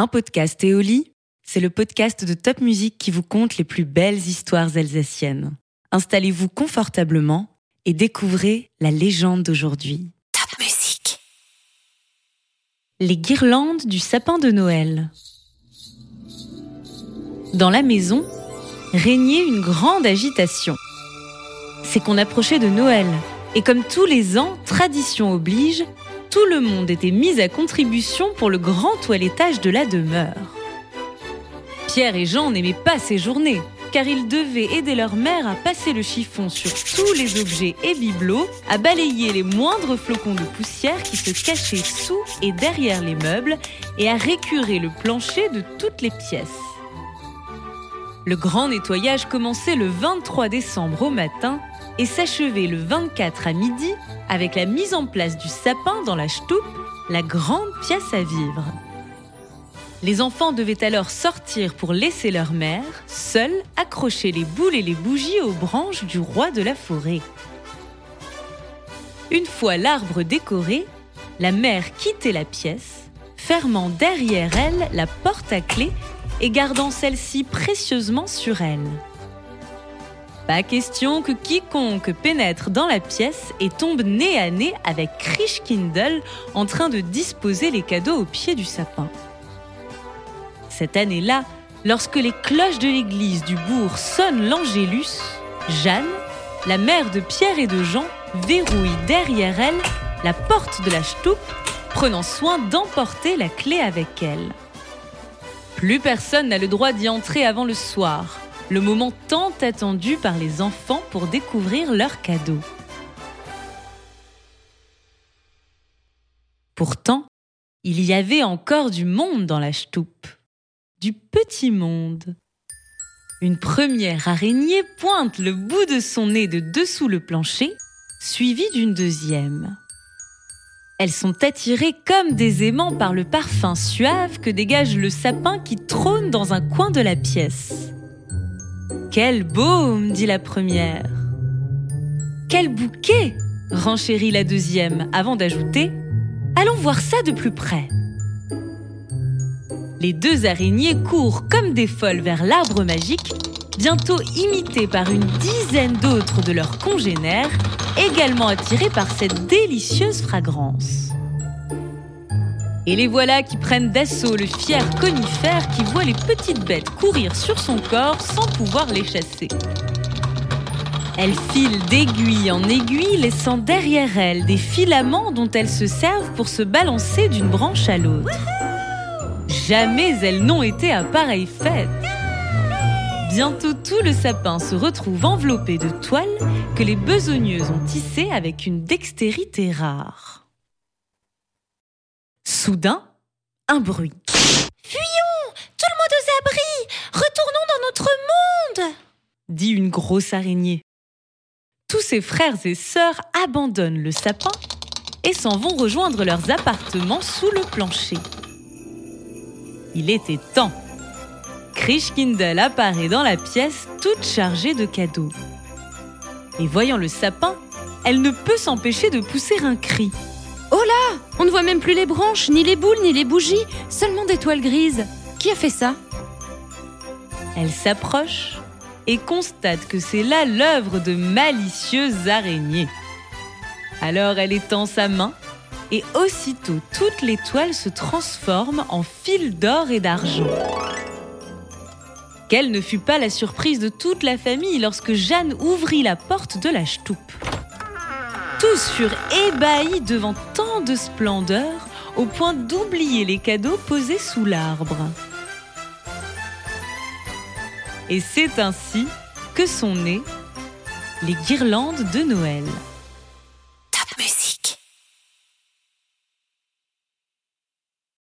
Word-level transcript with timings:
Un 0.00 0.06
podcast 0.06 0.64
Éoli, 0.64 1.12
c'est 1.42 1.60
le 1.60 1.68
podcast 1.68 2.24
de 2.24 2.32
Top 2.32 2.62
Music 2.62 2.96
qui 2.96 3.10
vous 3.10 3.22
conte 3.22 3.58
les 3.58 3.64
plus 3.64 3.84
belles 3.84 4.16
histoires 4.16 4.74
alsaciennes. 4.78 5.58
Installez-vous 5.92 6.48
confortablement 6.48 7.60
et 7.84 7.92
découvrez 7.92 8.70
la 8.80 8.90
légende 8.90 9.42
d'aujourd'hui. 9.42 10.10
Top 10.32 10.58
Music. 10.58 11.18
Les 12.98 13.18
guirlandes 13.18 13.84
du 13.84 13.98
sapin 13.98 14.38
de 14.38 14.50
Noël. 14.50 15.10
Dans 17.52 17.68
la 17.68 17.82
maison, 17.82 18.24
régnait 18.94 19.46
une 19.46 19.60
grande 19.60 20.06
agitation. 20.06 20.76
C'est 21.84 22.02
qu'on 22.02 22.16
approchait 22.16 22.58
de 22.58 22.68
Noël, 22.68 23.06
et 23.54 23.60
comme 23.60 23.84
tous 23.84 24.06
les 24.06 24.38
ans, 24.38 24.56
tradition 24.64 25.30
oblige, 25.30 25.84
tout 26.30 26.46
le 26.46 26.60
monde 26.60 26.90
était 26.90 27.10
mis 27.10 27.40
à 27.40 27.48
contribution 27.48 28.26
pour 28.36 28.50
le 28.50 28.58
grand 28.58 28.96
toilettage 29.02 29.60
de 29.60 29.70
la 29.70 29.84
demeure. 29.84 30.54
Pierre 31.88 32.14
et 32.14 32.24
Jean 32.26 32.52
n'aimaient 32.52 32.72
pas 32.72 33.00
ces 33.00 33.18
journées, 33.18 33.60
car 33.90 34.06
ils 34.06 34.28
devaient 34.28 34.72
aider 34.76 34.94
leur 34.94 35.16
mère 35.16 35.48
à 35.48 35.56
passer 35.56 35.92
le 35.92 36.02
chiffon 36.02 36.48
sur 36.48 36.72
tous 36.72 37.12
les 37.14 37.40
objets 37.40 37.74
et 37.82 37.94
bibelots, 37.94 38.48
à 38.68 38.78
balayer 38.78 39.32
les 39.32 39.42
moindres 39.42 39.96
flocons 39.96 40.34
de 40.34 40.44
poussière 40.56 41.02
qui 41.02 41.16
se 41.16 41.30
cachaient 41.30 41.76
sous 41.76 42.22
et 42.42 42.52
derrière 42.52 43.02
les 43.02 43.16
meubles, 43.16 43.58
et 43.98 44.08
à 44.08 44.16
récurer 44.16 44.78
le 44.78 44.90
plancher 45.02 45.48
de 45.48 45.64
toutes 45.78 46.00
les 46.00 46.10
pièces. 46.10 46.69
Le 48.30 48.36
grand 48.36 48.68
nettoyage 48.68 49.26
commençait 49.26 49.74
le 49.74 49.88
23 49.88 50.48
décembre 50.48 51.02
au 51.02 51.10
matin 51.10 51.58
et 51.98 52.06
s'achevait 52.06 52.68
le 52.68 52.76
24 52.76 53.48
à 53.48 53.52
midi 53.52 53.92
avec 54.28 54.54
la 54.54 54.66
mise 54.66 54.94
en 54.94 55.04
place 55.04 55.36
du 55.36 55.48
sapin 55.48 56.04
dans 56.06 56.14
la 56.14 56.28
Stoup, 56.28 56.62
la 57.08 57.22
grande 57.22 57.72
pièce 57.82 58.14
à 58.14 58.22
vivre. 58.22 58.64
Les 60.04 60.20
enfants 60.20 60.52
devaient 60.52 60.84
alors 60.84 61.10
sortir 61.10 61.74
pour 61.74 61.92
laisser 61.92 62.30
leur 62.30 62.52
mère, 62.52 62.84
seule, 63.08 63.64
accrocher 63.76 64.30
les 64.30 64.44
boules 64.44 64.76
et 64.76 64.82
les 64.82 64.94
bougies 64.94 65.40
aux 65.40 65.50
branches 65.50 66.04
du 66.04 66.20
roi 66.20 66.52
de 66.52 66.62
la 66.62 66.76
forêt. 66.76 67.22
Une 69.32 69.46
fois 69.46 69.76
l'arbre 69.76 70.22
décoré, 70.22 70.86
la 71.40 71.50
mère 71.50 71.92
quittait 71.94 72.30
la 72.30 72.44
pièce, 72.44 73.10
fermant 73.36 73.88
derrière 73.88 74.56
elle 74.56 74.88
la 74.92 75.08
porte 75.08 75.52
à 75.52 75.60
clé 75.60 75.90
et 76.40 76.50
gardant 76.50 76.90
celle-ci 76.90 77.44
précieusement 77.44 78.26
sur 78.26 78.62
elle. 78.62 78.88
Pas 80.46 80.62
question 80.62 81.22
que 81.22 81.32
quiconque 81.32 82.12
pénètre 82.12 82.70
dans 82.70 82.86
la 82.86 82.98
pièce 82.98 83.52
et 83.60 83.68
tombe 83.68 84.02
nez 84.02 84.38
à 84.38 84.50
nez 84.50 84.74
avec 84.84 85.10
Krishkindel 85.18 86.22
en 86.54 86.66
train 86.66 86.88
de 86.88 87.00
disposer 87.00 87.70
les 87.70 87.82
cadeaux 87.82 88.16
au 88.16 88.24
pied 88.24 88.54
du 88.54 88.64
sapin. 88.64 89.08
Cette 90.68 90.96
année-là, 90.96 91.44
lorsque 91.84 92.16
les 92.16 92.32
cloches 92.42 92.78
de 92.78 92.88
l'église 92.88 93.44
du 93.44 93.54
bourg 93.54 93.96
sonnent 93.96 94.48
l'Angélus, 94.48 95.20
Jeanne, 95.68 96.08
la 96.66 96.78
mère 96.78 97.10
de 97.10 97.20
Pierre 97.20 97.58
et 97.58 97.66
de 97.66 97.84
Jean, 97.84 98.06
verrouille 98.46 98.96
derrière 99.06 99.60
elle 99.60 99.80
la 100.24 100.32
porte 100.32 100.84
de 100.84 100.90
la 100.90 101.02
Stoup, 101.02 101.38
prenant 101.90 102.22
soin 102.22 102.58
d'emporter 102.58 103.36
la 103.36 103.48
clé 103.48 103.78
avec 103.78 104.22
elle. 104.22 104.52
Plus 105.80 105.98
personne 105.98 106.48
n'a 106.48 106.58
le 106.58 106.68
droit 106.68 106.92
d'y 106.92 107.08
entrer 107.08 107.46
avant 107.46 107.64
le 107.64 107.72
soir, 107.72 108.38
le 108.68 108.82
moment 108.82 109.14
tant 109.28 109.50
attendu 109.62 110.18
par 110.18 110.36
les 110.36 110.60
enfants 110.60 111.02
pour 111.10 111.26
découvrir 111.26 111.90
leurs 111.90 112.20
cadeaux. 112.20 112.60
Pourtant, 116.74 117.24
il 117.82 117.98
y 118.02 118.12
avait 118.12 118.42
encore 118.42 118.90
du 118.90 119.06
monde 119.06 119.46
dans 119.46 119.58
la 119.58 119.72
Stoup. 119.72 120.26
Du 121.00 121.14
petit 121.14 121.70
monde. 121.70 122.36
Une 123.40 123.58
première 123.58 124.28
araignée 124.28 124.82
pointe 124.98 125.38
le 125.38 125.54
bout 125.54 125.86
de 125.86 125.98
son 125.98 126.26
nez 126.26 126.46
de 126.46 126.60
dessous 126.60 127.08
le 127.08 127.20
plancher, 127.20 127.72
suivie 128.20 128.70
d'une 128.74 128.92
deuxième. 128.92 129.78
Elles 131.00 131.10
sont 131.10 131.44
attirées 131.44 131.94
comme 132.04 132.36
des 132.36 132.62
aimants 132.64 132.92
par 132.92 133.14
le 133.14 133.24
parfum 133.24 133.74
suave 133.74 134.38
que 134.38 134.50
dégage 134.50 134.98
le 134.98 135.08
sapin 135.08 135.58
qui 135.58 135.76
trône 135.76 136.28
dans 136.28 136.52
un 136.52 136.60
coin 136.60 136.90
de 136.90 137.00
la 137.00 137.16
pièce. 137.16 137.90
Quel 139.10 139.44
baume 139.44 140.12
dit 140.12 140.26
la 140.26 140.38
première. 140.38 141.08
Quel 142.50 142.68
bouquet 142.68 143.34
renchérit 143.70 144.30
la 144.30 144.44
deuxième 144.44 145.08
avant 145.14 145.36
d'ajouter 145.36 145.90
Allons 146.54 146.76
voir 146.76 147.00
ça 147.00 147.22
de 147.22 147.32
plus 147.32 147.50
près. 147.50 147.88
Les 150.02 150.12
deux 150.12 150.44
araignées 150.44 150.96
courent 151.02 151.48
comme 151.48 151.72
des 151.72 151.86
folles 151.86 152.20
vers 152.20 152.44
l'arbre 152.44 152.84
magique, 152.84 153.32
bientôt 153.80 154.20
imitées 154.36 154.86
par 154.86 155.10
une 155.10 155.24
dizaine 155.38 155.94
d'autres 155.94 156.42
de 156.42 156.52
leurs 156.52 156.76
congénères 156.76 157.48
également 157.96 158.48
attirés 158.48 158.90
par 158.90 159.10
cette 159.10 159.46
délicieuse 159.46 160.20
fragrance. 160.20 161.08
Et 162.86 162.94
les 162.94 163.06
voilà 163.06 163.42
qui 163.42 163.56
prennent 163.56 163.90
d'assaut 163.90 164.36
le 164.36 164.44
fier 164.44 164.84
conifère 165.00 165.66
qui 165.70 165.82
voit 165.84 166.04
les 166.04 166.12
petites 166.12 166.62
bêtes 166.66 166.90
courir 166.90 167.34
sur 167.34 167.58
son 167.58 167.78
corps 167.78 168.20
sans 168.20 168.46
pouvoir 168.48 168.84
les 168.92 169.04
chasser. 169.04 169.48
Elles 171.16 171.38
filent 171.50 171.82
d'aiguille 171.88 172.50
en 172.50 172.62
aiguille, 172.64 173.16
laissant 173.16 173.56
derrière 173.56 174.18
elles 174.18 174.44
des 174.44 174.58
filaments 174.58 175.32
dont 175.32 175.50
elles 175.54 175.70
se 175.70 175.86
servent 175.86 176.32
pour 176.32 176.48
se 176.48 176.62
balancer 176.62 177.30
d'une 177.30 177.48
branche 177.48 177.88
à 177.88 177.96
l'autre. 177.96 178.38
Jamais 179.66 180.18
elles 180.22 180.42
n'ont 180.42 180.62
été 180.62 180.92
à 180.92 181.02
pareille 181.02 181.48
fête. 181.48 181.88
Bientôt 183.30 183.74
tout 183.74 184.02
le 184.02 184.12
sapin 184.12 184.58
se 184.58 184.74
retrouve 184.74 185.24
enveloppé 185.24 185.78
de 185.78 185.88
toiles 185.88 186.26
que 186.76 186.82
les 186.82 186.96
besogneuses 186.96 187.70
ont 187.70 187.86
tissées 187.86 188.28
avec 188.32 188.66
une 188.66 188.84
dextérité 188.84 189.70
rare. 189.70 190.48
Soudain, 192.44 193.08
un 193.68 193.78
bruit. 193.78 194.12
Fuyons 194.82 195.54
Tout 195.54 195.86
le 195.86 195.96
monde 195.96 196.12
aux 196.18 196.30
abris 196.40 196.96
Retournons 197.12 197.66
dans 197.68 197.86
notre 197.86 198.10
monde 198.82 198.94
dit 199.48 199.70
une 199.70 199.90
grosse 199.90 200.34
araignée. 200.34 200.82
Tous 201.88 202.00
ses 202.00 202.20
frères 202.20 202.58
et 202.64 202.74
sœurs 202.74 203.20
abandonnent 203.44 204.02
le 204.02 204.10
sapin 204.10 204.50
et 205.22 205.34
s'en 205.34 205.56
vont 205.56 205.76
rejoindre 205.76 206.24
leurs 206.24 206.50
appartements 206.50 207.20
sous 207.20 207.50
le 207.52 207.60
plancher. 207.60 208.18
Il 209.94 210.10
était 210.10 210.40
temps. 210.54 210.72
Krishkindel 211.80 212.58
apparaît 212.58 213.08
dans 213.08 213.22
la 213.22 213.38
pièce 213.38 213.88
toute 214.02 214.22
chargée 214.22 214.74
de 214.74 214.84
cadeaux. 214.84 215.30
Et 216.58 216.66
voyant 216.66 216.98
le 216.98 217.08
sapin, 217.08 217.54
elle 218.04 218.20
ne 218.20 218.30
peut 218.30 218.58
s'empêcher 218.58 219.08
de 219.08 219.20
pousser 219.20 219.56
un 219.64 219.76
cri. 219.76 220.12
Oh 220.70 220.76
là 220.86 221.18
On 221.38 221.46
ne 221.46 221.50
voit 221.50 221.62
même 221.62 221.80
plus 221.80 221.94
les 221.94 222.04
branches, 222.04 222.50
ni 222.50 222.64
les 222.64 222.76
boules, 222.76 223.00
ni 223.02 223.14
les 223.14 223.24
bougies, 223.24 223.64
seulement 223.88 224.26
des 224.26 224.36
toiles 224.36 224.60
grises. 224.60 225.06
Qui 225.38 225.50
a 225.50 225.54
fait 225.54 225.70
ça? 225.70 225.94
Elle 227.56 227.70
s'approche 227.70 228.58
et 229.06 229.16
constate 229.16 229.88
que 229.88 230.00
c'est 230.00 230.22
là 230.22 230.44
l'œuvre 230.44 230.98
de 230.98 231.14
malicieuses 231.14 232.28
araignées. 232.28 232.88
Alors 234.02 234.38
elle 234.38 234.52
étend 234.52 234.84
sa 234.84 235.08
main 235.08 235.32
et 235.90 236.04
aussitôt 236.14 236.78
toutes 236.92 237.22
les 237.22 237.38
toiles 237.38 237.74
se 237.74 237.88
transforment 237.88 238.84
en 238.90 239.02
fils 239.02 239.56
d'or 239.56 239.90
et 239.90 240.00
d'argent. 240.00 240.46
Quelle 242.50 242.72
ne 242.72 242.80
fut 242.80 242.98
pas 242.98 243.18
la 243.18 243.30
surprise 243.30 243.78
de 243.78 243.88
toute 243.88 244.24
la 244.24 244.36
famille 244.36 244.80
lorsque 244.80 245.12
Jeanne 245.12 245.54
ouvrit 245.60 246.02
la 246.02 246.16
porte 246.16 246.58
de 246.58 246.68
la 246.68 246.84
Stoup. 246.84 247.16
Tous 248.58 248.90
furent 248.90 249.16
ébahis 249.46 250.00
devant 250.00 250.34
tant 250.52 250.80
de 250.80 250.96
splendeur 250.96 251.86
au 252.16 252.26
point 252.26 252.52
d'oublier 252.52 253.24
les 253.24 253.38
cadeaux 253.38 253.78
posés 253.86 254.18
sous 254.18 254.44
l'arbre. 254.44 254.96
Et 258.08 258.18
c'est 258.18 258.58
ainsi 258.58 259.06
que 259.54 259.66
sont 259.66 259.94
nées 259.94 260.22
les 261.22 261.34
guirlandes 261.46 262.10
de 262.12 262.24
Noël. 262.24 262.64